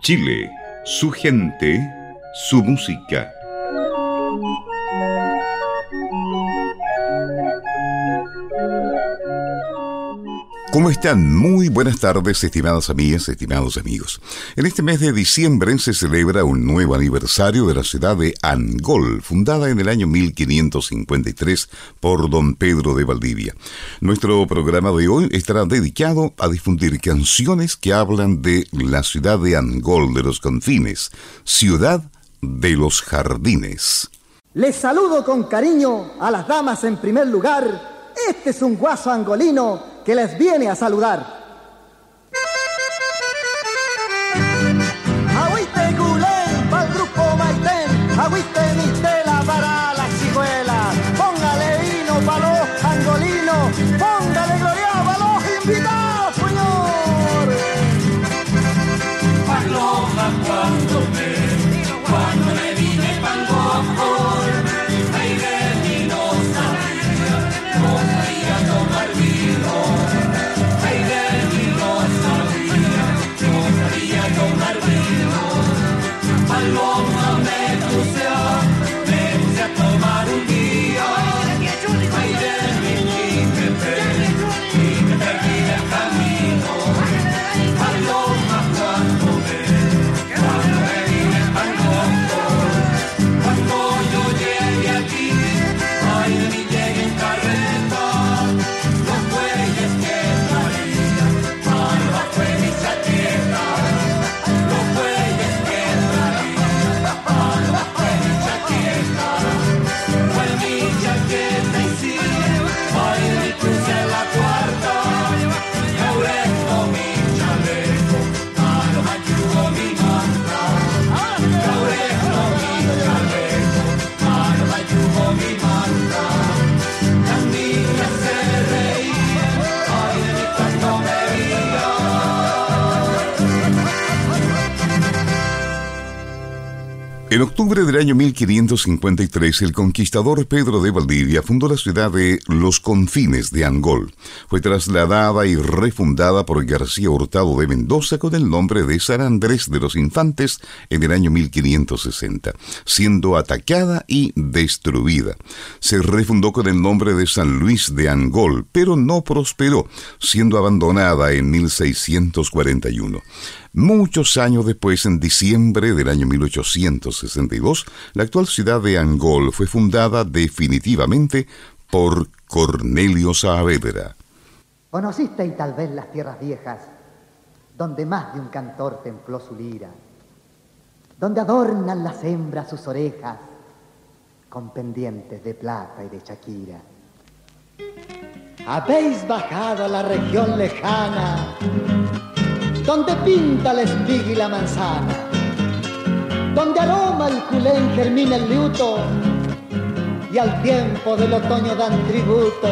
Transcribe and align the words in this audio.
Chile, 0.00 0.50
su 0.84 1.10
gente, 1.10 1.78
su 2.48 2.62
música. 2.62 3.35
¿Cómo 10.76 10.90
están? 10.90 11.34
Muy 11.34 11.70
buenas 11.70 12.00
tardes, 12.00 12.44
estimadas 12.44 12.90
amigas, 12.90 13.30
estimados 13.30 13.78
amigos. 13.78 14.20
En 14.56 14.66
este 14.66 14.82
mes 14.82 15.00
de 15.00 15.10
diciembre 15.10 15.78
se 15.78 15.94
celebra 15.94 16.44
un 16.44 16.66
nuevo 16.66 16.94
aniversario 16.94 17.66
de 17.66 17.74
la 17.74 17.82
ciudad 17.82 18.14
de 18.14 18.34
Angol, 18.42 19.22
fundada 19.22 19.70
en 19.70 19.80
el 19.80 19.88
año 19.88 20.06
1553 20.06 21.70
por 21.98 22.28
don 22.28 22.56
Pedro 22.56 22.94
de 22.94 23.04
Valdivia. 23.04 23.54
Nuestro 24.02 24.46
programa 24.46 24.90
de 24.92 25.08
hoy 25.08 25.30
estará 25.32 25.64
dedicado 25.64 26.34
a 26.36 26.46
difundir 26.48 27.00
canciones 27.00 27.74
que 27.74 27.94
hablan 27.94 28.42
de 28.42 28.66
la 28.72 29.02
ciudad 29.02 29.38
de 29.38 29.56
Angol, 29.56 30.12
de 30.12 30.24
los 30.24 30.40
confines, 30.40 31.10
ciudad 31.44 32.02
de 32.42 32.72
los 32.72 33.00
jardines. 33.00 34.10
Les 34.52 34.76
saludo 34.76 35.24
con 35.24 35.44
cariño 35.44 36.20
a 36.20 36.30
las 36.30 36.46
damas 36.46 36.84
en 36.84 36.98
primer 36.98 37.28
lugar. 37.28 38.12
Este 38.28 38.50
es 38.50 38.60
un 38.60 38.76
guaso 38.76 39.10
angolino 39.10 39.95
que 40.06 40.14
les 40.14 40.38
viene 40.38 40.68
a 40.68 40.76
saludar. 40.76 41.45
En 137.36 137.42
octubre 137.42 137.84
del 137.84 137.96
año 137.96 138.14
1553, 138.14 139.60
el 139.60 139.72
conquistador 139.74 140.46
Pedro 140.46 140.80
de 140.80 140.90
Valdivia 140.90 141.42
fundó 141.42 141.68
la 141.68 141.76
ciudad 141.76 142.10
de 142.10 142.38
Los 142.48 142.80
Confines 142.80 143.50
de 143.50 143.66
Angol. 143.66 144.14
Fue 144.48 144.62
trasladada 144.62 145.44
y 145.44 145.54
refundada 145.54 146.46
por 146.46 146.64
García 146.64 147.10
Hurtado 147.10 147.54
de 147.58 147.66
Mendoza 147.66 148.16
con 148.16 148.34
el 148.34 148.48
nombre 148.48 148.84
de 148.84 148.98
San 149.00 149.20
Andrés 149.20 149.70
de 149.70 149.80
los 149.80 149.96
Infantes 149.96 150.60
en 150.88 151.02
el 151.02 151.12
año 151.12 151.30
1560, 151.30 152.54
siendo 152.86 153.36
atacada 153.36 154.06
y 154.08 154.32
destruida. 154.34 155.36
Se 155.78 156.00
refundó 156.00 156.52
con 156.52 156.66
el 156.68 156.80
nombre 156.80 157.12
de 157.12 157.26
San 157.26 157.58
Luis 157.58 157.94
de 157.94 158.08
Angol, 158.08 158.64
pero 158.72 158.96
no 158.96 159.22
prosperó, 159.24 159.86
siendo 160.18 160.56
abandonada 160.56 161.32
en 161.32 161.50
1641. 161.50 163.20
Muchos 163.76 164.38
años 164.38 164.64
después, 164.64 165.04
en 165.04 165.20
diciembre 165.20 165.92
del 165.92 166.08
año 166.08 166.26
1862, 166.26 167.84
la 168.14 168.22
actual 168.22 168.46
ciudad 168.46 168.80
de 168.80 168.96
Angol 168.96 169.52
fue 169.52 169.66
fundada 169.66 170.24
definitivamente 170.24 171.46
por 171.90 172.26
Cornelio 172.48 173.34
Saavedra. 173.34 174.16
Conocisteis 174.90 175.54
tal 175.58 175.74
vez 175.74 175.90
las 175.90 176.10
tierras 176.10 176.40
viejas, 176.40 176.78
donde 177.76 178.06
más 178.06 178.32
de 178.32 178.40
un 178.40 178.48
cantor 178.48 179.02
templó 179.04 179.38
su 179.40 179.54
lira, 179.54 179.90
donde 181.20 181.42
adornan 181.42 182.02
las 182.02 182.24
hembras 182.24 182.70
sus 182.70 182.88
orejas 182.88 183.36
con 184.48 184.72
pendientes 184.72 185.44
de 185.44 185.52
plata 185.52 186.02
y 186.02 186.08
de 186.08 186.22
chaquira. 186.22 186.80
Habéis 188.66 189.28
bajado 189.28 189.84
a 189.84 189.88
la 189.88 190.02
región 190.02 190.56
lejana, 190.56 191.58
donde 192.86 193.12
pinta 193.16 193.72
la 193.72 193.82
espiga 193.82 194.30
y 194.30 194.34
la 194.36 194.48
manzana, 194.48 195.12
donde 196.54 196.78
aroma 196.78 197.28
el 197.28 197.42
culén 197.44 197.90
germina 197.96 198.36
el 198.36 198.48
liuto 198.48 198.98
y 200.32 200.38
al 200.38 200.62
tiempo 200.62 201.16
del 201.16 201.34
otoño 201.34 201.74
dan 201.74 202.06
tributo, 202.06 202.68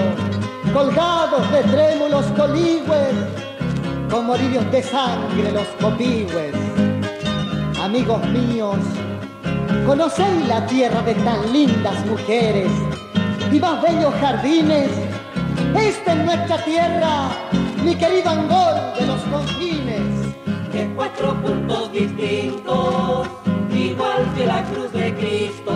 colgados 0.72 1.50
de 1.50 1.62
trémulos 1.64 2.26
coligües, 2.36 3.14
como 4.08 4.36
lirios 4.36 4.70
de 4.70 4.84
sangre 4.84 5.50
los 5.50 5.66
copigües. 5.80 6.54
Amigos 7.82 8.25
míos, 8.28 8.76
conocéis 9.84 10.46
la 10.46 10.64
tierra 10.66 11.02
de 11.02 11.14
tan 11.16 11.52
lindas 11.52 12.06
mujeres 12.06 12.70
y 13.50 13.58
más 13.58 13.82
bellos 13.82 14.14
jardines. 14.20 14.91
Esta 15.76 16.12
es 16.12 16.25
nuestra 16.25 16.64
tierra, 16.64 17.31
mi 17.84 17.95
querido 17.97 18.31
Angol 18.31 18.77
de 18.99 19.06
los 19.06 19.21
confines. 19.25 20.34
de 20.72 20.93
cuatro 20.97 21.34
puntos 21.43 21.93
distintos, 21.93 23.28
igual 23.71 24.21
que 24.34 24.47
la 24.47 24.62
cruz 24.65 24.91
de 24.93 25.15
Cristo. 25.15 25.72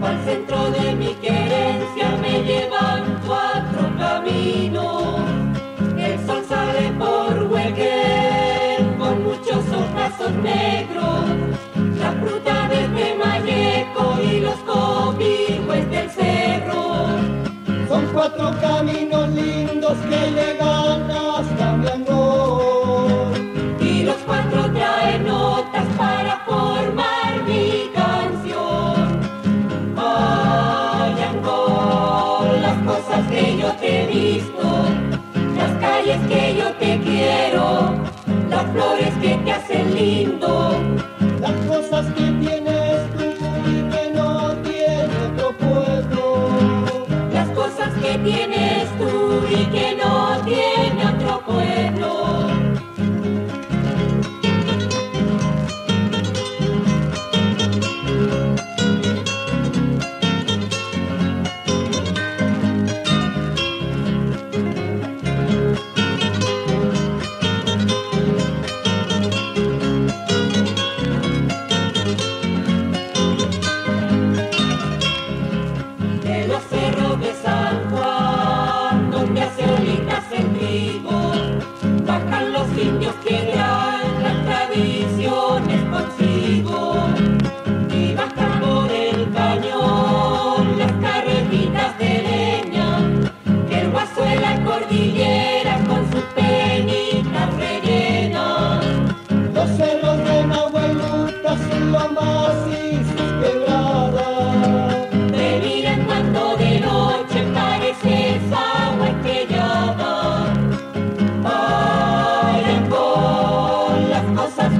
Al 0.00 0.24
centro 0.24 0.70
de 0.70 0.94
mi 0.94 1.12
querencia 1.14 2.08
me 2.22 2.42
llevan 2.42 3.20
cuatro 3.26 3.82
caminos. 3.98 5.20
El 5.98 6.24
sol 6.24 6.42
sale 6.48 6.92
por 6.92 7.42
Huequén 7.50 8.94
con 8.96 9.24
muchos 9.24 9.62
ojazos 9.82 10.32
negros. 10.42 11.24
La 11.98 12.12
fruta 12.12 12.68
desde 12.68 13.14
Mayeco 13.16 14.16
y 14.22 14.40
los 14.40 14.57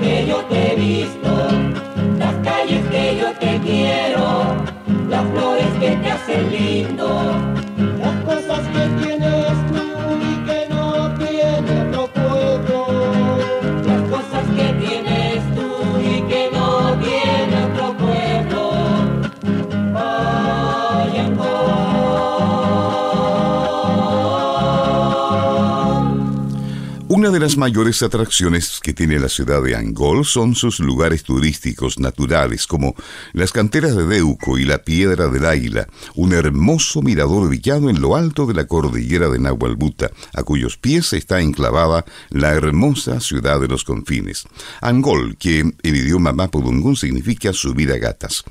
que 0.09 0.27
yo 0.27 0.43
te 0.47 0.58
Una 27.29 27.35
de 27.41 27.45
las 27.45 27.59
mayores 27.59 28.03
atracciones 28.03 28.81
que 28.83 28.95
tiene 28.95 29.19
la 29.19 29.29
ciudad 29.29 29.63
de 29.63 29.77
Angol 29.77 30.25
son 30.25 30.55
sus 30.55 30.81
lugares 30.81 31.25
turísticos 31.25 31.99
naturales 31.99 32.67
como 32.67 32.95
las 33.35 33.53
canteras 33.53 33.95
de 33.95 34.07
Deuco 34.07 34.57
y 34.57 34.65
la 34.65 34.79
Piedra 34.79 35.29
del 35.29 35.45
Águila, 35.45 35.89
un 36.15 36.33
hermoso 36.33 37.03
mirador 37.03 37.47
ubicado 37.47 37.91
en 37.91 38.01
lo 38.01 38.17
alto 38.17 38.47
de 38.47 38.55
la 38.55 38.67
cordillera 38.67 39.29
de 39.29 39.41
Nahualbuta, 39.41 40.11
a 40.33 40.43
cuyos 40.43 40.79
pies 40.79 41.13
está 41.13 41.43
enclavada 41.43 42.07
la 42.31 42.55
hermosa 42.55 43.21
ciudad 43.21 43.61
de 43.61 43.69
los 43.69 43.85
confines. 43.85 44.47
Angol, 44.81 45.37
que 45.37 45.59
en 45.59 45.75
idioma 45.83 46.33
mapudungún 46.33 46.97
significa 46.97 47.53
subir 47.53 47.93
a 47.93 47.99
gatas. 47.99 48.43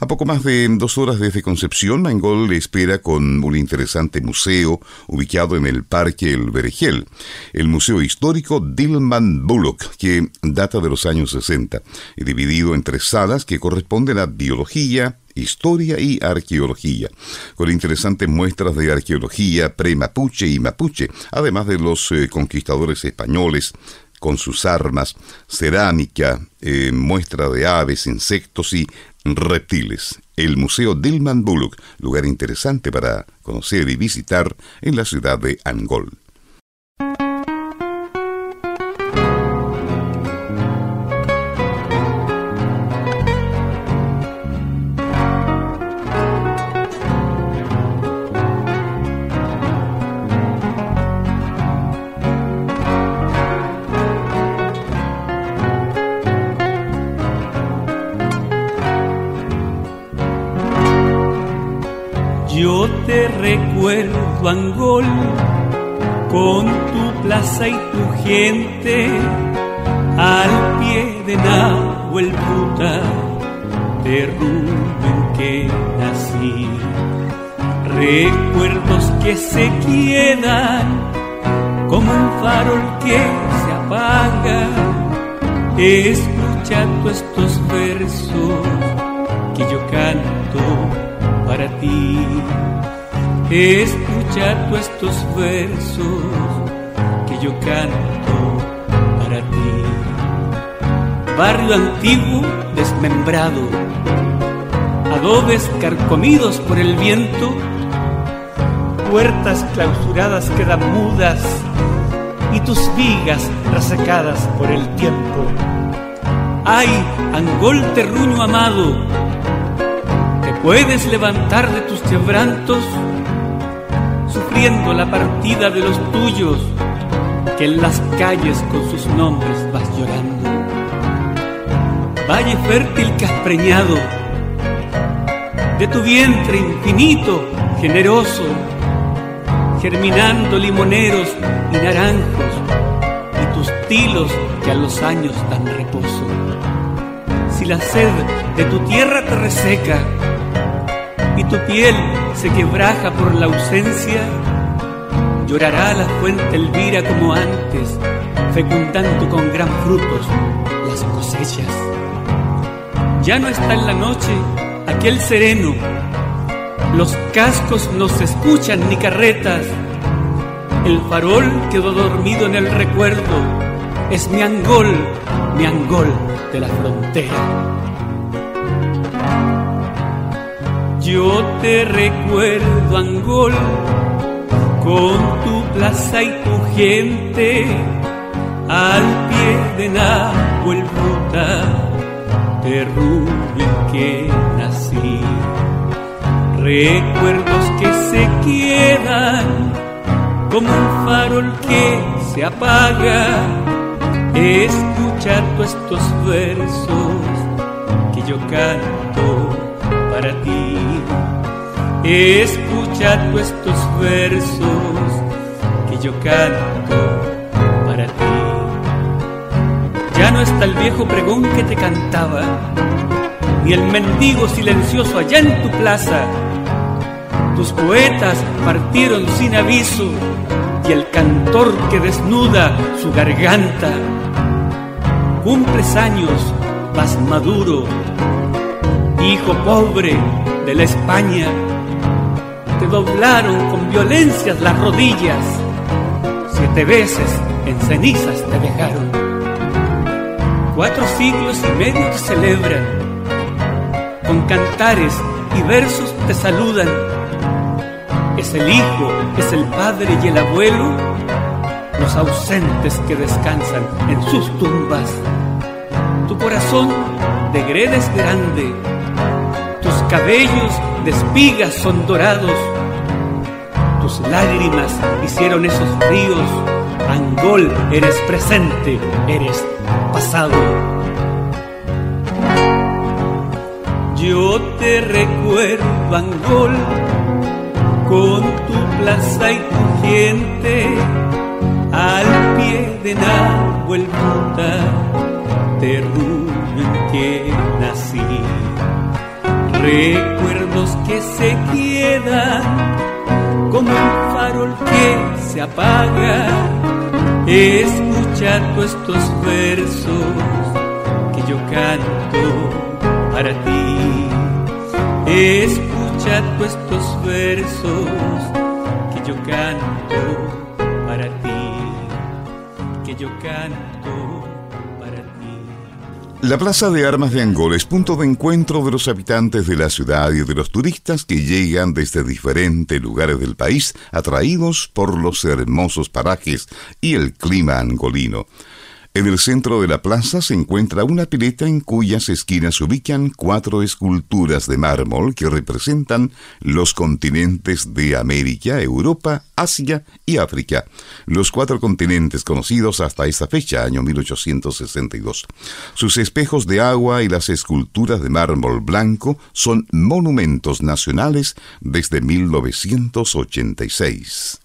A 0.00 0.08
poco 0.08 0.24
más 0.24 0.42
de 0.42 0.66
dos 0.72 0.98
horas 0.98 1.20
desde 1.20 1.40
Concepción, 1.40 2.04
Angol 2.08 2.48
le 2.48 2.56
espera 2.56 2.98
con 2.98 3.44
un 3.44 3.56
interesante 3.56 4.20
museo 4.20 4.80
ubicado 5.06 5.54
en 5.54 5.66
el 5.66 5.84
Parque 5.84 6.32
El 6.32 6.50
Vergel, 6.50 7.06
el 7.52 7.68
Museo 7.68 8.02
Histórico 8.02 8.23
Dillman 8.32 9.46
Bullock, 9.46 9.96
que 9.98 10.30
data 10.40 10.80
de 10.80 10.88
los 10.88 11.04
años 11.04 11.32
60, 11.32 11.82
y 12.16 12.24
dividido 12.24 12.74
en 12.74 12.82
tres 12.82 13.04
salas 13.04 13.44
que 13.44 13.60
corresponden 13.60 14.16
a 14.16 14.24
biología, 14.24 15.18
historia 15.34 16.00
y 16.00 16.18
arqueología, 16.22 17.10
con 17.54 17.70
interesantes 17.70 18.26
muestras 18.26 18.76
de 18.76 18.90
arqueología 18.90 19.76
pre-mapuche 19.76 20.46
y 20.46 20.58
mapuche, 20.58 21.10
además 21.32 21.66
de 21.66 21.78
los 21.78 22.12
eh, 22.12 22.30
conquistadores 22.30 23.04
españoles, 23.04 23.74
con 24.20 24.38
sus 24.38 24.64
armas, 24.64 25.16
cerámica, 25.46 26.40
eh, 26.62 26.92
muestra 26.92 27.50
de 27.50 27.66
aves, 27.66 28.06
insectos 28.06 28.72
y 28.72 28.86
reptiles. 29.26 30.18
El 30.34 30.56
Museo 30.56 30.94
Dillman 30.94 31.44
Bullock, 31.44 31.76
lugar 31.98 32.24
interesante 32.24 32.90
para 32.90 33.26
conocer 33.42 33.86
y 33.90 33.96
visitar 33.96 34.56
en 34.80 34.96
la 34.96 35.04
ciudad 35.04 35.38
de 35.38 35.58
Angol. 35.64 36.23
Recuerdo, 63.84 64.48
Angol, 64.48 65.04
con 66.30 66.64
tu 66.64 67.22
plaza 67.22 67.68
y 67.68 67.72
tu 67.72 68.24
gente, 68.24 69.08
al 70.16 70.78
pie 70.80 71.22
de 71.26 71.36
Nahuel 71.36 72.30
Puta, 72.30 73.02
de 74.04 74.26
Rubén 74.38 75.32
que 75.36 75.68
nací. 75.98 76.68
Recuerdos 77.98 79.12
que 79.22 79.36
se 79.36 79.70
quedan 79.86 81.10
como 81.88 82.10
un 82.10 82.30
farol 82.40 82.98
que 83.04 83.20
se 83.60 83.72
apaga. 83.72 84.66
Escucha 85.76 86.86
tú 87.02 87.10
estos 87.10 87.68
versos 87.68 88.66
que 89.54 89.62
yo 89.70 89.78
canto 89.90 91.46
para 91.46 91.68
ti. 91.80 92.18
Escucha 93.50 94.68
tú 94.68 94.76
estos 94.76 95.36
versos 95.36 96.24
que 97.28 97.38
yo 97.44 97.52
canto 97.60 98.58
para 99.18 99.38
ti. 99.38 99.84
Barrio 101.36 101.74
antiguo 101.74 102.42
desmembrado, 102.74 103.60
adobes 105.14 105.70
carcomidos 105.80 106.58
por 106.60 106.78
el 106.78 106.96
viento, 106.96 107.54
puertas 109.10 109.64
clausuradas 109.74 110.48
quedan 110.50 110.92
mudas 110.94 111.42
y 112.54 112.60
tus 112.60 112.78
vigas 112.96 113.50
resecadas 113.72 114.40
por 114.58 114.70
el 114.70 114.86
tiempo. 114.96 115.44
Ay, 116.64 116.88
Angol 117.34 117.82
terruño 117.94 118.42
amado, 118.42 118.94
puedes 120.64 121.06
levantar 121.08 121.70
de 121.70 121.82
tus 121.82 122.00
quebrantos, 122.00 122.82
la 124.94 125.10
partida 125.10 125.68
de 125.68 125.80
los 125.80 126.12
tuyos, 126.12 126.58
que 127.58 127.64
en 127.64 127.82
las 127.82 128.00
calles 128.18 128.62
con 128.70 128.88
sus 128.88 129.04
nombres 129.06 129.72
vas 129.72 129.88
llorando. 129.98 130.48
Valle 132.28 132.56
fértil 132.68 133.12
que 133.16 133.24
has 133.24 133.40
preñado, 133.40 133.96
de 135.78 135.88
tu 135.88 136.00
vientre 136.02 136.58
infinito, 136.58 137.44
generoso, 137.80 138.44
germinando 139.82 140.58
limoneros 140.58 141.28
y 141.72 141.76
naranjos, 141.76 142.54
y 143.42 143.54
tus 143.54 143.88
tilos 143.88 144.32
que 144.64 144.70
a 144.70 144.74
los 144.74 145.02
años 145.02 145.34
dan 145.50 145.66
reposo. 145.66 146.26
Si 147.50 147.64
la 147.64 147.80
sed 147.80 148.12
de 148.56 148.64
tu 148.64 148.78
tierra 148.80 149.24
te 149.24 149.34
reseca, 149.34 149.98
y 151.36 151.44
tu 151.44 151.56
piel 151.66 151.94
se 152.34 152.48
quebraja 152.50 153.10
por 153.12 153.34
la 153.34 153.46
ausencia, 153.46 154.22
llorará 155.46 155.94
la 155.94 156.04
fuente 156.20 156.56
Elvira 156.56 157.02
como 157.06 157.32
antes, 157.32 157.98
fecundando 158.52 159.28
con 159.28 159.52
gran 159.52 159.68
frutos 159.84 160.26
las 160.88 161.02
cosechas. 161.04 161.66
Ya 163.22 163.38
no 163.38 163.48
está 163.48 163.74
en 163.74 163.86
la 163.86 163.94
noche 163.94 164.32
aquel 164.86 165.18
sereno, 165.20 165.74
los 166.96 167.16
cascos 167.32 167.90
no 167.96 168.08
se 168.08 168.24
escuchan 168.24 168.88
ni 168.88 168.96
carretas, 168.96 169.62
el 170.84 171.00
farol 171.08 171.50
quedó 171.70 171.92
dormido 171.92 172.46
en 172.46 172.54
el 172.54 172.70
recuerdo, 172.70 173.22
es 174.10 174.28
mi 174.28 174.42
angol, 174.42 174.94
mi 175.56 175.64
angol 175.64 176.12
de 176.52 176.60
la 176.60 176.68
frontera. 176.68 177.83
Yo 181.04 181.44
te 181.60 181.84
recuerdo, 181.84 182.96
Angol, 182.96 183.52
con 184.82 185.18
tu 185.44 185.62
plaza 185.74 186.22
y 186.22 186.30
tu 186.42 186.74
gente, 186.74 187.66
al 188.70 189.02
pie 189.28 189.84
de 189.84 189.88
Nahuel 189.90 190.80
Ruta, 190.80 191.64
de 192.64 192.84
Rubén 192.86 193.92
que 193.92 194.30
nací. 194.56 195.20
Recuerdos 196.62 197.64
que 197.78 197.92
se 198.10 198.28
quedan 198.42 199.72
como 200.50 200.68
un 200.68 201.06
farol 201.06 201.52
que 201.68 202.00
se 202.32 202.46
apaga. 202.46 203.26
Escucha 204.34 205.42
tú 205.54 205.64
estos 205.64 206.26
versos 206.26 207.14
que 208.14 208.22
yo 208.22 208.38
canto 208.48 209.64
para 210.10 210.32
ti. 210.42 210.93
Escucha 212.06 213.30
tú 213.30 213.38
estos 213.38 213.98
versos 213.98 214.60
que 215.88 215.96
yo 216.02 216.12
canto 216.20 216.96
para 217.86 218.04
ti. 218.04 218.12
Ya 220.18 220.30
no 220.30 220.42
está 220.42 220.64
el 220.66 220.74
viejo 220.74 221.08
pregón 221.08 221.44
que 221.44 221.62
te 221.62 221.74
cantaba, 221.74 222.42
ni 223.64 223.72
el 223.72 223.84
mendigo 223.84 224.46
silencioso 224.48 225.18
allá 225.18 225.38
en 225.38 225.62
tu 225.62 225.70
plaza. 225.78 226.26
Tus 227.56 227.72
poetas 227.72 228.36
partieron 228.66 229.26
sin 229.38 229.54
aviso, 229.54 230.10
y 230.86 230.92
el 230.92 231.08
cantor 231.08 231.72
que 231.88 232.00
desnuda 232.00 232.76
su 233.00 233.10
garganta. 233.12 233.92
Cumples 235.42 235.96
años, 235.96 236.52
vas 236.94 237.18
maduro, 237.22 237.84
hijo 239.22 239.54
pobre 239.64 240.14
de 240.66 240.74
la 240.74 240.82
España. 240.82 241.63
Te 242.84 242.90
doblaron 242.90 243.70
con 243.70 243.88
violencias 243.88 244.60
las 244.60 244.78
rodillas, 244.78 245.42
siete 246.52 246.84
veces 246.84 247.40
en 247.64 247.80
cenizas 247.80 248.44
te 248.44 248.58
dejaron. 248.58 249.10
Cuatro 250.76 251.02
siglos 251.16 251.58
y 251.66 251.78
medio 251.78 252.06
te 252.10 252.18
celebran, 252.18 252.84
con 254.26 254.42
cantares 254.42 255.18
y 255.56 255.62
versos 255.62 256.14
te 256.26 256.34
saludan. 256.34 256.88
Es 258.36 258.52
el 258.52 258.68
hijo, 258.70 259.10
es 259.38 259.50
el 259.54 259.64
padre 259.64 260.18
y 260.22 260.28
el 260.28 260.36
abuelo, 260.36 260.94
los 261.98 262.14
ausentes 262.16 263.00
que 263.08 263.16
descansan 263.16 263.82
en 264.10 264.22
sus 264.24 264.58
tumbas. 264.58 265.10
Tu 266.28 266.36
corazón 266.36 266.90
de 267.54 267.62
gredes 267.62 268.14
grande, 268.14 268.74
tus 269.80 269.94
cabellos 270.10 270.72
de 271.06 271.12
espigas 271.12 271.72
son 271.72 272.06
dorados, 272.06 272.73
lágrimas 274.20 274.92
hicieron 275.24 275.64
esos 275.64 275.88
ríos. 276.08 276.48
Angol, 277.08 277.70
eres 277.92 278.16
presente, 278.26 278.98
eres 279.28 279.64
pasado. 280.12 280.54
Yo 284.16 284.60
te 284.78 285.00
recuerdo, 285.00 286.16
Angol, 286.16 286.74
con 288.08 288.42
tu 288.66 289.02
plaza 289.02 289.52
y 289.52 289.58
tu 289.58 290.06
gente, 290.06 290.86
al 291.92 292.56
pie 292.56 293.00
de 293.04 293.14
Nahuel 293.14 294.06
de 295.80 296.00
rubio 296.00 296.82
en 296.82 297.12
que 297.12 297.52
nací. 297.80 298.20
Recuerdos 299.82 300.96
que 301.06 301.20
se 301.20 301.56
quedan 301.72 303.03
como 303.74 303.90
un 303.90 304.32
farol 304.32 304.72
que 304.88 305.42
se 305.48 305.60
apaga. 305.60 306.46
Escucha 307.48 308.52
tú 308.72 308.82
estos 308.82 309.44
versos 309.44 310.34
que 311.34 311.42
yo 311.50 311.56
canto 311.74 312.70
para 313.32 313.50
ti. 313.64 314.28
Escucha 315.26 316.34
tú 316.56 316.64
estos 316.64 317.24
versos 317.24 318.08
que 319.12 319.28
yo 319.28 319.34
canto 319.42 320.22
para 321.08 321.26
ti. 321.42 321.62
Que 323.04 323.14
yo 323.16 323.28
canto. 323.42 323.93
La 326.44 326.58
Plaza 326.58 326.90
de 326.90 327.06
Armas 327.06 327.32
de 327.32 327.40
Angol 327.40 327.74
es 327.74 327.86
punto 327.86 328.16
de 328.16 328.26
encuentro 328.26 328.84
de 328.84 328.90
los 328.90 329.08
habitantes 329.08 329.66
de 329.66 329.76
la 329.76 329.88
ciudad 329.88 330.30
y 330.30 330.44
de 330.44 330.54
los 330.54 330.70
turistas 330.70 331.24
que 331.24 331.40
llegan 331.40 331.94
desde 331.94 332.22
diferentes 332.22 333.00
lugares 333.00 333.40
del 333.40 333.56
país 333.56 333.94
atraídos 334.12 334.90
por 334.92 335.16
los 335.16 335.42
hermosos 335.46 336.10
parajes 336.10 336.68
y 337.00 337.14
el 337.14 337.32
clima 337.32 337.78
angolino. 337.78 338.46
En 339.16 339.28
el 339.28 339.38
centro 339.38 339.80
de 339.80 339.86
la 339.86 340.02
plaza 340.02 340.42
se 340.42 340.54
encuentra 340.54 341.04
una 341.04 341.26
pileta 341.26 341.68
en 341.68 341.78
cuyas 341.78 342.28
esquinas 342.28 342.74
se 342.74 342.82
ubican 342.82 343.30
cuatro 343.30 343.84
esculturas 343.84 344.66
de 344.66 344.76
mármol 344.76 345.36
que 345.36 345.48
representan 345.48 346.32
los 346.58 346.94
continentes 346.94 347.94
de 347.94 348.16
América, 348.16 348.82
Europa, 348.82 349.44
Asia 349.54 350.02
y 350.26 350.38
África, 350.38 350.84
los 351.26 351.52
cuatro 351.52 351.78
continentes 351.78 352.42
conocidos 352.42 352.98
hasta 352.98 353.28
esta 353.28 353.46
fecha, 353.46 353.84
año 353.84 354.02
1862. 354.02 355.46
Sus 355.94 356.16
espejos 356.16 356.66
de 356.66 356.80
agua 356.80 357.22
y 357.22 357.28
las 357.28 357.50
esculturas 357.50 358.20
de 358.20 358.30
mármol 358.30 358.80
blanco 358.80 359.38
son 359.52 359.86
monumentos 359.92 360.82
nacionales 360.82 361.54
desde 361.80 362.20
1986. 362.20 364.63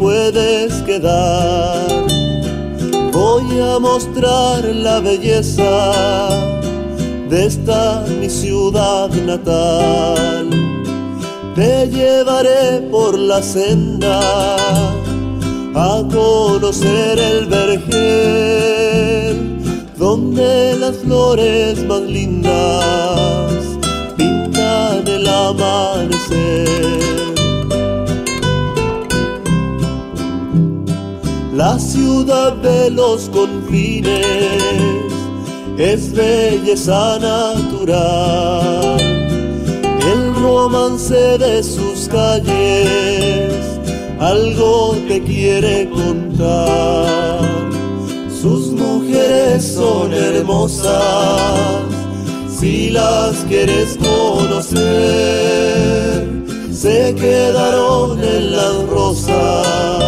Puedes 0.00 0.72
quedar. 0.82 1.86
Voy 3.12 3.60
a 3.60 3.78
mostrar 3.78 4.64
la 4.64 4.98
belleza 5.00 6.30
de 7.28 7.46
esta 7.46 8.02
mi 8.18 8.30
ciudad 8.30 9.10
natal. 9.10 10.48
Te 11.54 11.86
llevaré 11.88 12.80
por 12.90 13.18
la 13.18 13.42
senda 13.42 14.20
a 15.74 16.02
conocer 16.10 17.18
el 17.18 17.46
vergel, 17.46 19.36
donde 19.98 20.76
las 20.78 20.96
flores 20.96 21.84
más 21.84 22.00
lindas 22.00 23.62
pintan 24.16 25.06
el 25.06 25.28
amanecer. 25.28 26.09
La 31.60 31.78
ciudad 31.78 32.52
de 32.54 32.90
los 32.90 33.28
confines 33.28 34.24
es 35.76 36.10
belleza 36.10 37.18
natural. 37.18 38.98
El 38.98 40.34
romance 40.36 41.36
de 41.36 41.62
sus 41.62 42.08
calles 42.08 43.78
algo 44.18 44.96
te 45.06 45.22
quiere 45.22 45.90
contar. 45.90 47.40
Sus 48.40 48.68
mujeres 48.68 49.62
son 49.74 50.14
hermosas 50.14 51.60
si 52.58 52.88
las 52.88 53.36
quieres 53.50 53.98
conocer, 53.98 54.80
se 56.72 57.14
quedaron 57.14 58.18
en 58.24 58.50
las 58.50 58.86
rosas 58.88 60.00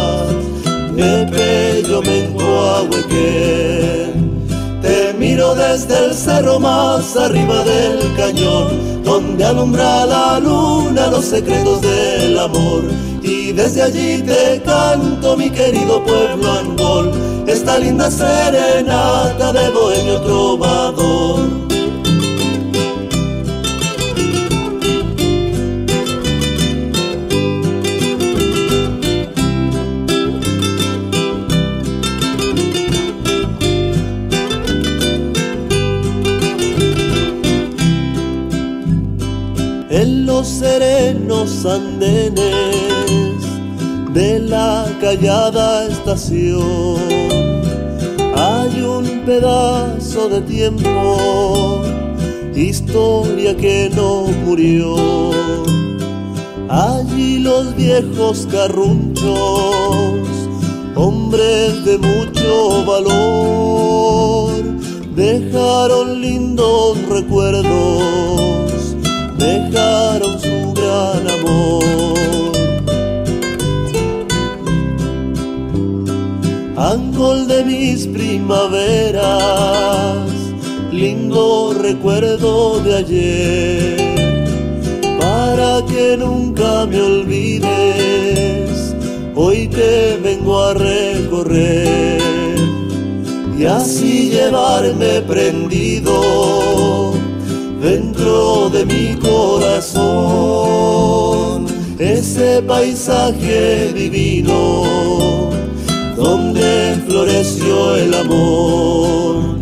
Pello 0.95 2.01
Mencoahuequén. 2.01 4.13
Te 4.81 5.13
miro 5.17 5.55
desde 5.55 6.05
el 6.05 6.13
cerro 6.13 6.59
más 6.59 7.17
arriba 7.17 7.63
del 7.63 8.13
cañón, 8.15 9.03
donde 9.03 9.43
alumbra 9.43 10.05
la 10.05 10.39
luna 10.39 11.07
los 11.07 11.25
secretos 11.25 11.81
del 11.81 12.37
amor. 12.37 12.83
Y 13.21 13.51
desde 13.53 13.81
allí 13.81 14.21
te 14.21 14.61
canto, 14.63 15.35
mi 15.37 15.49
querido 15.49 16.03
pueblo 16.03 16.51
Angol, 16.51 17.11
esta 17.47 17.79
linda 17.79 18.11
serenata 18.11 19.53
de 19.53 19.69
bohemio 19.69 20.21
trovador. 20.21 21.72
Andenes 41.65 43.43
de 44.13 44.39
la 44.39 44.85
callada 44.99 45.87
estación. 45.87 46.97
Hay 48.35 48.81
un 48.81 49.23
pedazo 49.25 50.29
de 50.29 50.41
tiempo, 50.41 51.81
historia 52.55 53.55
que 53.55 53.89
no 53.95 54.25
murió. 54.45 54.95
Allí 56.69 57.39
los 57.39 57.75
viejos 57.75 58.47
carrunchos, 58.51 60.27
hombres 60.95 61.85
de 61.85 61.97
mucho 61.97 62.85
valor, 62.85 64.51
dejaron 65.15 66.21
lindos 66.21 66.97
recuerdos 67.09 68.23
dejaron 69.43 70.39
su 70.39 70.52
amor. 70.93 71.83
Angol 76.75 77.47
de 77.47 77.63
mis 77.63 78.07
primaveras, 78.07 79.21
lindo 80.91 81.73
recuerdo 81.79 82.79
de 82.79 82.95
ayer, 82.95 83.97
para 85.19 85.83
que 85.85 86.17
nunca 86.17 86.85
me 86.85 87.01
olvides, 87.01 88.95
hoy 89.35 89.67
te 89.67 90.17
vengo 90.17 90.63
a 90.63 90.73
recorrer 90.73 92.21
y 93.57 93.65
así 93.65 94.29
llevarme 94.31 95.21
prendido 95.21 96.82
dentro 97.83 98.69
de 98.69 98.85
mi 98.85 99.15
corazón 99.17 100.45
ese 101.99 102.63
paisaje 102.65 103.91
divino 103.93 105.49
donde 106.15 106.95
floreció 107.05 107.97
el 107.97 108.13
amor. 108.13 109.57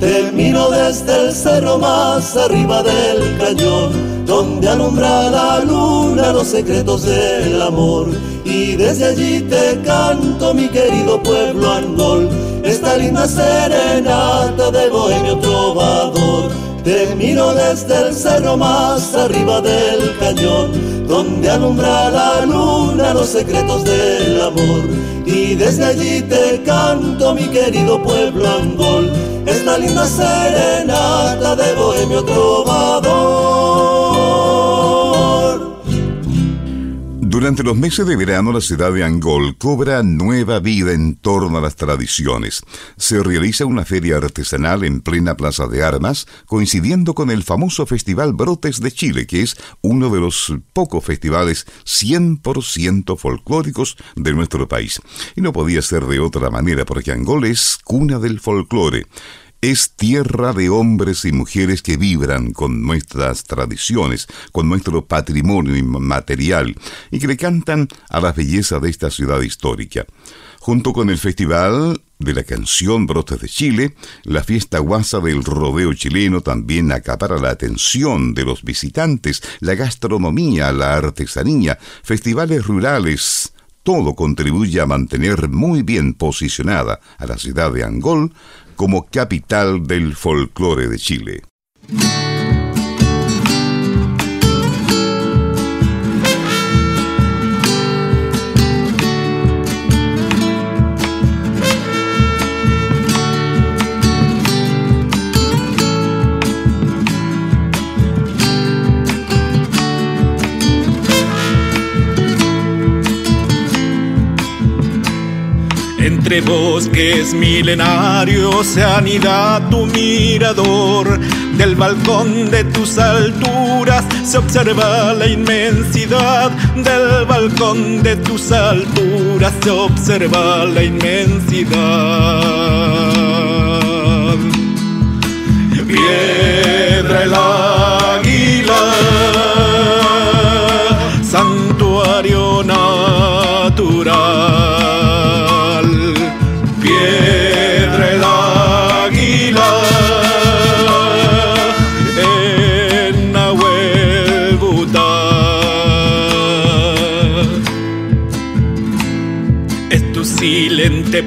Te 0.00 0.32
miro 0.32 0.70
desde 0.70 1.26
el 1.26 1.34
cerro 1.34 1.78
más 1.78 2.34
arriba 2.36 2.82
del 2.82 3.36
cañón, 3.38 4.24
donde 4.24 4.68
alumbra 4.68 5.30
la 5.30 5.60
luna 5.60 6.32
los 6.32 6.46
secretos 6.46 7.02
del 7.02 7.60
amor. 7.60 8.08
Y 8.44 8.76
desde 8.76 9.04
allí 9.08 9.40
te 9.40 9.78
canto, 9.84 10.54
mi 10.54 10.68
querido 10.68 11.22
pueblo 11.22 11.70
Angol, 11.72 12.30
esta 12.64 12.96
linda 12.96 13.28
serenata 13.28 14.70
de 14.70 14.88
bohemio 14.88 15.36
trovador. 15.38 16.65
Te 16.86 17.16
miro 17.16 17.52
desde 17.52 17.98
el 17.98 18.14
cerro 18.14 18.56
más 18.56 19.12
arriba 19.12 19.60
del 19.60 20.16
cañón, 20.20 21.08
donde 21.08 21.50
alumbra 21.50 22.10
la 22.10 22.46
luna 22.46 23.12
los 23.12 23.26
secretos 23.26 23.82
del 23.82 24.40
amor. 24.40 24.84
Y 25.26 25.56
desde 25.56 25.84
allí 25.84 26.22
te 26.22 26.62
canto, 26.64 27.34
mi 27.34 27.48
querido 27.48 28.00
pueblo 28.00 28.48
Angol, 28.48 29.10
esta 29.46 29.78
linda 29.78 30.06
serenata 30.06 31.56
de 31.56 31.74
bohemio 31.74 32.24
trovador. 32.24 33.05
Durante 37.36 37.62
los 37.62 37.76
meses 37.76 38.06
de 38.06 38.16
verano, 38.16 38.50
la 38.50 38.62
ciudad 38.62 38.94
de 38.94 39.04
Angol 39.04 39.58
cobra 39.58 40.02
nueva 40.02 40.58
vida 40.58 40.92
en 40.92 41.16
torno 41.16 41.58
a 41.58 41.60
las 41.60 41.76
tradiciones. 41.76 42.62
Se 42.96 43.22
realiza 43.22 43.66
una 43.66 43.84
feria 43.84 44.16
artesanal 44.16 44.84
en 44.84 45.02
plena 45.02 45.36
plaza 45.36 45.66
de 45.66 45.84
armas, 45.84 46.26
coincidiendo 46.46 47.14
con 47.14 47.30
el 47.30 47.42
famoso 47.42 47.84
Festival 47.84 48.32
Brotes 48.32 48.80
de 48.80 48.90
Chile, 48.90 49.26
que 49.26 49.42
es 49.42 49.54
uno 49.82 50.08
de 50.08 50.18
los 50.18 50.50
pocos 50.72 51.04
festivales 51.04 51.66
100% 51.84 53.18
folclóricos 53.18 53.98
de 54.14 54.32
nuestro 54.32 54.66
país. 54.66 54.98
Y 55.36 55.42
no 55.42 55.52
podía 55.52 55.82
ser 55.82 56.06
de 56.06 56.20
otra 56.20 56.48
manera, 56.48 56.86
porque 56.86 57.12
Angol 57.12 57.44
es 57.44 57.78
cuna 57.84 58.18
del 58.18 58.40
folclore 58.40 59.04
es 59.60 59.92
tierra 59.96 60.52
de 60.52 60.68
hombres 60.68 61.24
y 61.24 61.32
mujeres 61.32 61.82
que 61.82 61.96
vibran 61.96 62.52
con 62.52 62.82
nuestras 62.82 63.44
tradiciones, 63.44 64.26
con 64.52 64.68
nuestro 64.68 65.06
patrimonio 65.06 65.76
inmaterial 65.76 66.76
y 67.10 67.18
que 67.18 67.26
le 67.26 67.36
cantan 67.36 67.88
a 68.08 68.20
la 68.20 68.32
belleza 68.32 68.78
de 68.80 68.90
esta 68.90 69.10
ciudad 69.10 69.40
histórica. 69.40 70.04
Junto 70.60 70.92
con 70.92 71.10
el 71.10 71.18
Festival 71.18 72.00
de 72.18 72.34
la 72.34 72.42
Canción 72.42 73.06
Brotes 73.06 73.40
de 73.40 73.48
Chile, 73.48 73.94
la 74.24 74.42
fiesta 74.42 74.78
guasa 74.78 75.20
del 75.20 75.44
rodeo 75.44 75.94
chileno 75.94 76.40
también 76.40 76.90
acapara 76.90 77.38
la 77.38 77.50
atención 77.50 78.34
de 78.34 78.44
los 78.44 78.64
visitantes, 78.64 79.42
la 79.60 79.74
gastronomía, 79.74 80.72
la 80.72 80.94
artesanía, 80.94 81.78
festivales 82.02 82.66
rurales, 82.66 83.52
todo 83.86 84.16
contribuye 84.16 84.80
a 84.80 84.86
mantener 84.86 85.48
muy 85.48 85.82
bien 85.82 86.14
posicionada 86.14 86.98
a 87.18 87.26
la 87.26 87.38
ciudad 87.38 87.72
de 87.72 87.84
Angol 87.84 88.32
como 88.76 89.06
capital 89.06 89.86
del 89.86 90.14
folclore 90.14 90.88
de 90.88 90.98
Chile. 90.98 91.42
Entre 116.26 116.40
bosques 116.40 117.32
milenarios 117.34 118.66
se 118.66 118.82
anida 118.82 119.62
tu 119.70 119.86
mirador. 119.86 121.20
Del 121.56 121.76
balcón 121.76 122.50
de 122.50 122.64
tus 122.64 122.98
alturas 122.98 124.04
se 124.24 124.38
observa 124.38 125.14
la 125.14 125.28
inmensidad. 125.28 126.50
Del 126.74 127.26
balcón 127.26 128.02
de 128.02 128.16
tus 128.16 128.50
alturas 128.50 129.52
se 129.62 129.70
observa 129.70 130.64
la 130.64 130.82
inmensidad. 130.82 131.76
Piedra 135.86 136.75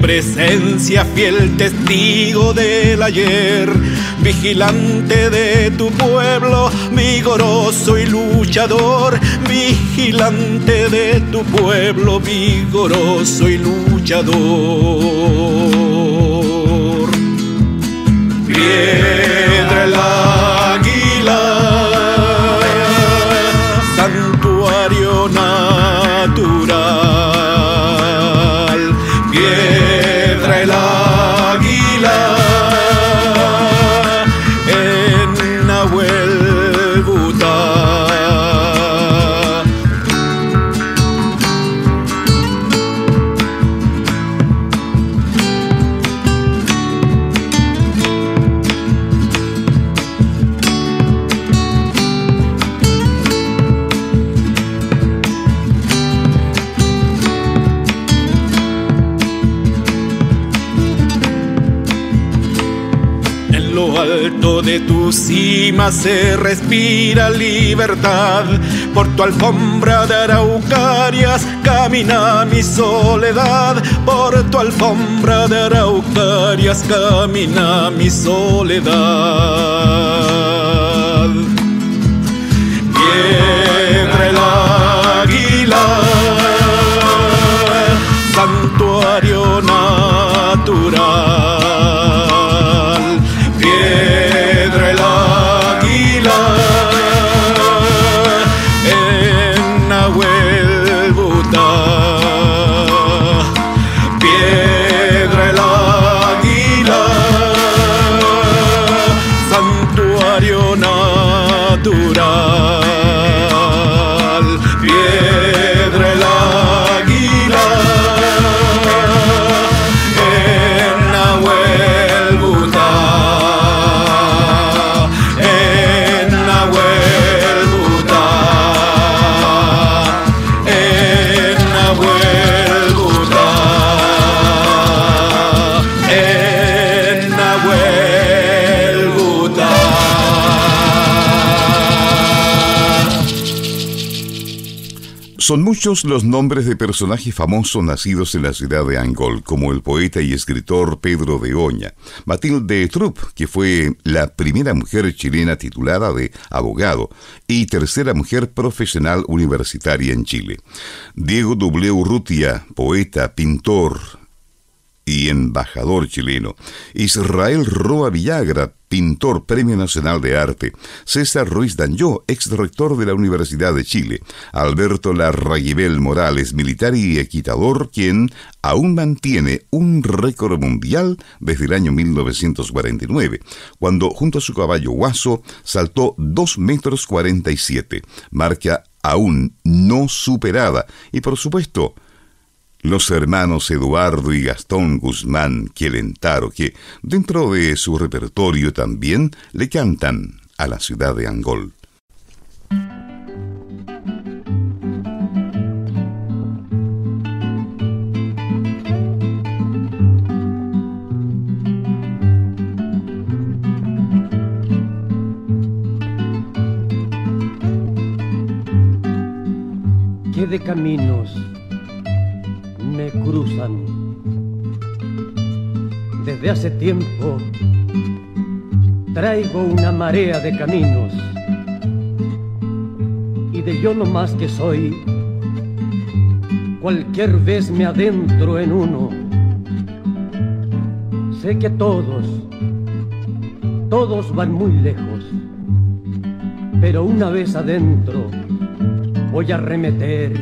presencia, 0.00 1.04
fiel 1.04 1.56
testigo 1.56 2.52
del 2.52 3.02
ayer, 3.02 3.70
vigilante 4.20 5.30
de 5.30 5.70
tu 5.72 5.90
pueblo, 5.90 6.70
vigoroso 6.92 7.98
y 7.98 8.06
luchador, 8.06 9.18
vigilante 9.48 10.88
de 10.88 11.20
tu 11.32 11.42
pueblo, 11.44 12.18
vigoroso 12.20 13.48
y 13.48 13.58
luchador. 13.58 14.30
Piedra 18.46 19.84
el 19.84 19.94
águila, 19.94 21.89
se 65.88 66.36
respira 66.36 67.30
libertad. 67.30 68.44
Por 68.92 69.08
tu 69.16 69.22
alfombra 69.22 70.06
de 70.06 70.14
araucarias 70.14 71.46
camina 71.64 72.44
mi 72.44 72.62
soledad. 72.62 73.82
Por 74.04 74.42
tu 74.50 74.58
alfombra 74.58 75.48
de 75.48 75.58
araucarias 75.58 76.84
camina 76.86 77.90
mi 77.90 78.10
soledad. 78.10 78.90
Son 145.50 145.62
muchos 145.62 146.04
los 146.04 146.22
nombres 146.22 146.64
de 146.66 146.76
personajes 146.76 147.34
famosos 147.34 147.82
nacidos 147.82 148.36
en 148.36 148.42
la 148.42 148.52
ciudad 148.52 148.86
de 148.86 148.98
Angol, 148.98 149.42
como 149.42 149.72
el 149.72 149.82
poeta 149.82 150.22
y 150.22 150.32
escritor 150.32 151.00
Pedro 151.00 151.40
de 151.40 151.54
Oña, 151.54 151.92
Matilde 152.24 152.86
Trupp, 152.86 153.18
que 153.34 153.48
fue 153.48 153.96
la 154.04 154.28
primera 154.28 154.74
mujer 154.74 155.12
chilena 155.12 155.56
titulada 155.56 156.12
de 156.12 156.30
abogado 156.50 157.10
y 157.48 157.66
tercera 157.66 158.14
mujer 158.14 158.52
profesional 158.52 159.24
universitaria 159.26 160.12
en 160.12 160.24
Chile, 160.24 160.58
Diego 161.16 161.56
W. 161.56 161.90
Urrutia, 161.90 162.64
poeta, 162.76 163.34
pintor, 163.34 164.19
y 165.10 165.28
embajador 165.28 166.08
chileno, 166.08 166.54
Israel 166.94 167.66
Roa 167.66 168.10
Villagra, 168.10 168.72
pintor 168.88 169.44
Premio 169.44 169.76
Nacional 169.76 170.20
de 170.20 170.36
Arte, 170.36 170.72
César 171.04 171.48
Ruiz 171.48 171.76
Danjó, 171.76 172.24
ex 172.28 172.48
rector 172.50 172.96
de 172.96 173.06
la 173.06 173.14
Universidad 173.14 173.74
de 173.74 173.84
Chile, 173.84 174.20
Alberto 174.52 175.12
Larraguibel 175.12 176.00
Morales, 176.00 176.54
militar 176.54 176.94
y 176.94 177.18
equitador, 177.18 177.90
quien 177.90 178.30
aún 178.62 178.94
mantiene 178.94 179.62
un 179.70 180.04
récord 180.04 180.60
mundial 180.60 181.18
desde 181.40 181.64
el 181.64 181.72
año 181.72 181.90
1949, 181.90 183.40
cuando 183.80 184.10
junto 184.10 184.38
a 184.38 184.42
su 184.42 184.54
caballo 184.54 184.92
Guaso 184.92 185.42
saltó 185.64 186.14
2 186.18 186.58
metros 186.58 187.06
47, 187.08 188.02
marca 188.30 188.84
aún 189.02 189.56
no 189.64 190.06
superada, 190.08 190.86
y 191.10 191.20
por 191.20 191.36
supuesto, 191.36 191.96
los 192.82 193.10
hermanos 193.10 193.70
Eduardo 193.70 194.32
y 194.32 194.42
Gastón 194.42 194.98
Guzmán 194.98 195.68
Quielentaro, 195.74 196.50
que 196.50 196.74
dentro 197.02 197.52
de 197.52 197.76
su 197.76 197.98
repertorio 197.98 198.72
también 198.72 199.30
le 199.52 199.68
cantan 199.68 200.40
a 200.56 200.66
la 200.66 200.80
ciudad 200.80 201.14
de 201.14 201.26
Angol. 201.26 201.74
¿Qué 220.34 220.46
de 220.46 220.60
caminos 220.60 221.49
cruzan? 223.30 223.84
Desde 226.24 226.50
hace 226.50 226.70
tiempo 226.70 227.36
traigo 229.14 229.60
una 229.62 229.92
marea 229.92 230.40
de 230.40 230.56
caminos 230.58 231.12
y 233.52 233.62
de 233.62 233.80
yo 233.80 233.94
no 233.94 234.04
más 234.04 234.34
que 234.34 234.48
soy, 234.48 234.96
cualquier 236.80 237.36
vez 237.38 237.70
me 237.70 237.84
adentro 237.84 238.58
en 238.58 238.72
uno. 238.72 239.10
Sé 241.40 241.56
que 241.58 241.70
todos, 241.70 242.26
todos 243.88 244.34
van 244.34 244.52
muy 244.52 244.72
lejos, 244.72 245.24
pero 246.80 247.04
una 247.04 247.30
vez 247.30 247.54
adentro 247.54 248.26
voy 249.30 249.52
a 249.52 249.58
remeter 249.58 250.32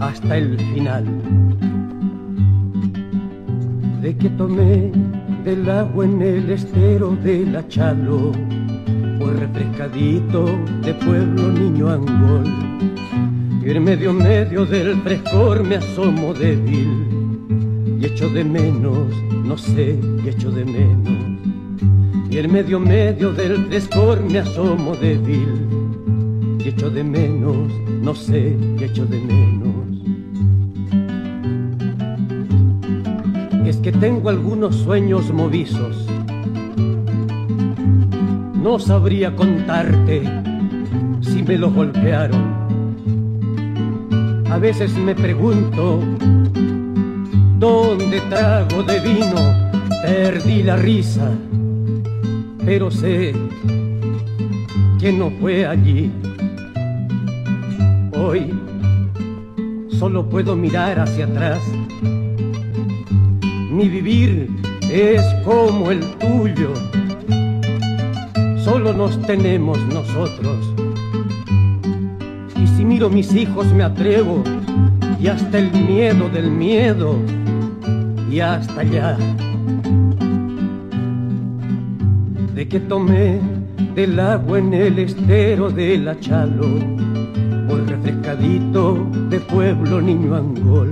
hasta 0.00 0.38
el 0.38 0.58
final. 0.72 1.04
De 4.00 4.16
que 4.16 4.30
tomé 4.30 4.90
del 5.44 5.68
agua 5.68 6.06
en 6.06 6.22
el 6.22 6.50
estero 6.50 7.14
de 7.22 7.44
la 7.44 7.66
Chalo, 7.68 8.32
pues 9.18 9.38
refrescadito 9.38 10.46
de 10.82 10.94
pueblo 10.94 11.52
niño 11.52 11.90
angol. 11.90 12.44
Y 13.62 13.70
en 13.70 13.84
medio 13.84 14.14
medio 14.14 14.64
del 14.64 14.96
frescor 15.02 15.62
me 15.62 15.76
asomo 15.76 16.32
débil 16.32 16.88
y 18.00 18.06
echo 18.06 18.30
de 18.30 18.42
menos, 18.42 19.14
no 19.44 19.58
sé, 19.58 19.98
y 20.24 20.28
echo 20.28 20.50
de 20.50 20.64
menos. 20.64 21.50
Y 22.30 22.38
en 22.38 22.50
medio 22.50 22.80
medio 22.80 23.32
del 23.32 23.66
frescor 23.66 24.22
me 24.22 24.38
asomo 24.38 24.94
débil 24.94 25.66
y 26.58 26.68
echo 26.68 26.88
de 26.88 27.04
menos, 27.04 27.70
no 28.02 28.14
sé, 28.14 28.56
y 28.78 28.82
echo 28.82 29.04
de 29.04 29.20
menos. 29.20 30.09
Que 33.82 33.92
tengo 33.92 34.28
algunos 34.28 34.76
sueños 34.76 35.32
movizos. 35.32 36.06
No 38.62 38.78
sabría 38.78 39.34
contarte 39.34 40.22
si 41.22 41.42
me 41.42 41.56
los 41.56 41.72
golpearon. 41.72 42.60
A 44.50 44.58
veces 44.58 44.92
me 44.98 45.14
pregunto, 45.14 46.00
¿dónde 47.58 48.20
trago 48.28 48.82
de 48.82 49.00
vino? 49.00 49.70
Perdí 50.02 50.62
la 50.62 50.76
risa, 50.76 51.30
pero 52.64 52.90
sé 52.90 53.34
que 54.98 55.10
no 55.12 55.30
fue 55.40 55.66
allí. 55.66 56.10
Hoy 58.12 58.52
solo 59.98 60.28
puedo 60.28 60.54
mirar 60.54 61.00
hacia 61.00 61.24
atrás. 61.24 61.60
Mi 63.80 63.88
vivir 63.88 64.46
es 64.92 65.22
como 65.42 65.90
el 65.90 66.00
tuyo. 66.18 66.74
Solo 68.62 68.92
nos 68.92 69.18
tenemos 69.22 69.78
nosotros. 69.86 70.74
Y 72.62 72.66
si 72.66 72.84
miro 72.84 73.08
mis 73.08 73.32
hijos 73.34 73.72
me 73.72 73.82
atrevo 73.82 74.44
y 75.18 75.28
hasta 75.28 75.58
el 75.58 75.72
miedo 75.72 76.28
del 76.28 76.50
miedo 76.50 77.16
y 78.30 78.40
hasta 78.40 78.82
allá. 78.82 79.16
De 82.54 82.68
que 82.68 82.80
tomé 82.80 83.40
del 83.94 84.20
agua 84.20 84.58
en 84.58 84.74
el 84.74 84.98
estero 84.98 85.70
de 85.70 85.96
la 85.96 86.20
Chalo 86.20 86.68
por 87.66 87.88
refrescadito 87.88 89.08
de 89.30 89.40
pueblo 89.40 90.02
niño 90.02 90.36
angol. 90.36 90.90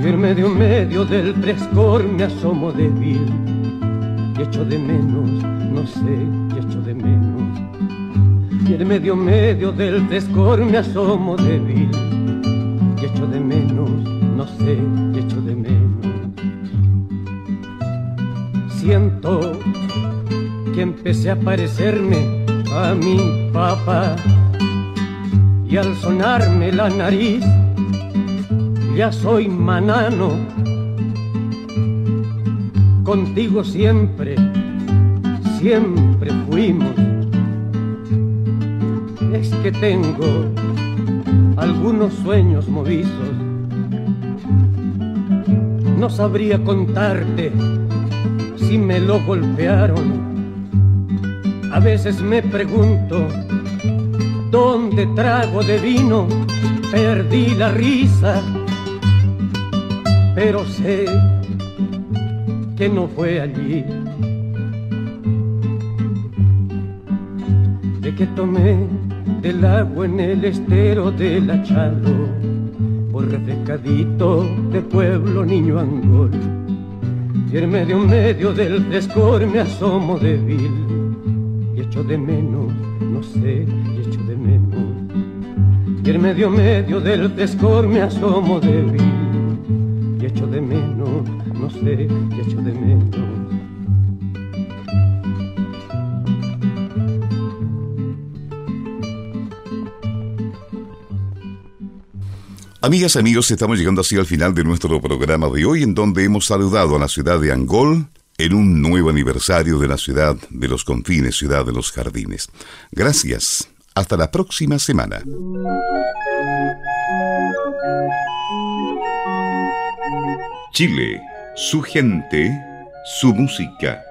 Y 0.00 0.06
en 0.06 0.20
medio 0.20 0.48
medio 0.48 1.04
del 1.04 1.34
frescor 1.34 2.04
me 2.04 2.22
asomo 2.22 2.70
débil 2.70 3.26
y 4.38 4.42
echo 4.42 4.64
de 4.64 4.78
menos, 4.78 5.28
no 5.72 5.84
sé, 5.86 6.16
y 6.54 6.58
echo 6.58 6.80
de 6.82 6.94
menos. 6.94 7.58
Y 8.68 8.74
en 8.74 8.86
medio 8.86 9.16
medio 9.16 9.72
del 9.72 10.06
frescor 10.06 10.64
me 10.64 10.78
asomo 10.78 11.36
débil 11.36 11.90
y 13.00 13.04
echo 13.04 13.26
de 13.26 13.40
menos, 13.40 13.90
no 14.36 14.46
sé, 14.46 14.78
y 15.14 15.18
echo 15.18 15.40
de 15.40 15.56
menos. 15.56 16.06
Siento 18.68 19.58
que 20.74 20.82
empecé 20.82 21.32
a 21.32 21.36
parecerme 21.36 22.46
a 22.72 22.94
mi 22.94 23.50
papá 23.52 24.14
y 25.68 25.76
al 25.76 25.96
sonarme 25.96 26.70
la 26.70 26.88
nariz 26.88 27.44
ya 28.98 29.12
soy 29.12 29.48
manano. 29.48 30.30
Contigo 33.04 33.62
siempre, 33.62 34.34
siempre 35.60 36.32
fuimos. 36.50 36.96
Es 39.32 39.54
que 39.62 39.70
tengo 39.70 40.26
algunos 41.56 42.12
sueños 42.14 42.68
movizos. 42.68 43.34
No 45.96 46.10
sabría 46.10 46.58
contarte 46.64 47.52
si 48.56 48.78
me 48.78 48.98
lo 48.98 49.20
golpearon. 49.20 50.08
A 51.72 51.78
veces 51.78 52.20
me 52.20 52.42
pregunto, 52.42 53.28
¿dónde 54.50 55.06
trago 55.14 55.62
de 55.62 55.78
vino? 55.78 56.26
Perdí 56.90 57.54
la 57.54 57.70
risa, 57.70 58.42
pero 60.38 60.64
sé 60.66 61.04
que 62.76 62.88
no 62.88 63.08
fue 63.08 63.40
allí. 63.40 63.84
que 68.16 68.26
tomé 68.34 68.76
del 69.42 69.64
agua 69.64 70.06
en 70.06 70.18
el 70.18 70.44
estero 70.44 71.12
de 71.12 71.40
la 71.40 71.62
Chalo, 71.62 72.28
por 73.12 73.28
refrescadito 73.28 74.44
de 74.72 74.80
pueblo 74.80 75.44
niño 75.44 75.78
angol. 75.78 76.30
Y 77.52 77.58
en 77.58 77.70
medio 77.70 77.98
medio 77.98 78.52
del 78.52 78.82
frescor 78.86 79.46
me 79.46 79.60
asomo 79.60 80.18
débil 80.18 80.70
y 81.76 81.80
echo 81.80 82.02
de 82.02 82.18
menos, 82.18 82.72
no 83.00 83.22
sé, 83.22 83.66
y 83.94 84.08
echo 84.08 84.20
de 84.24 84.36
menos. 84.36 84.82
Y 86.04 86.10
en 86.10 86.22
medio 86.22 86.50
medio 86.50 87.00
del 87.00 87.30
frescor 87.30 87.86
me 87.86 88.00
asomo 88.00 88.58
débil 88.58 89.17
echo 90.28 90.46
de 90.46 90.60
menos, 90.60 91.26
no 91.54 91.70
sé, 91.70 92.06
y 92.06 92.40
echo 92.40 92.60
de 92.60 92.72
menos. 92.72 93.16
Amigas, 102.80 103.16
amigos, 103.16 103.50
estamos 103.50 103.78
llegando 103.78 104.02
así 104.02 104.16
al 104.16 104.26
final 104.26 104.54
de 104.54 104.64
nuestro 104.64 105.00
programa 105.00 105.48
de 105.48 105.64
hoy, 105.64 105.82
en 105.82 105.94
donde 105.94 106.24
hemos 106.24 106.46
saludado 106.46 106.96
a 106.96 106.98
la 106.98 107.08
ciudad 107.08 107.40
de 107.40 107.52
Angol 107.52 108.06
en 108.36 108.54
un 108.54 108.80
nuevo 108.80 109.10
aniversario 109.10 109.78
de 109.78 109.88
la 109.88 109.96
ciudad 109.96 110.36
de 110.50 110.68
los 110.68 110.84
confines, 110.84 111.36
ciudad 111.36 111.66
de 111.66 111.72
los 111.72 111.90
jardines. 111.90 112.48
Gracias. 112.92 113.68
Hasta 113.94 114.16
la 114.16 114.30
próxima 114.30 114.78
semana. 114.78 115.24
Chile, 120.72 121.20
su 121.56 121.82
gente, 121.82 122.50
su 123.04 123.34
música. 123.34 124.07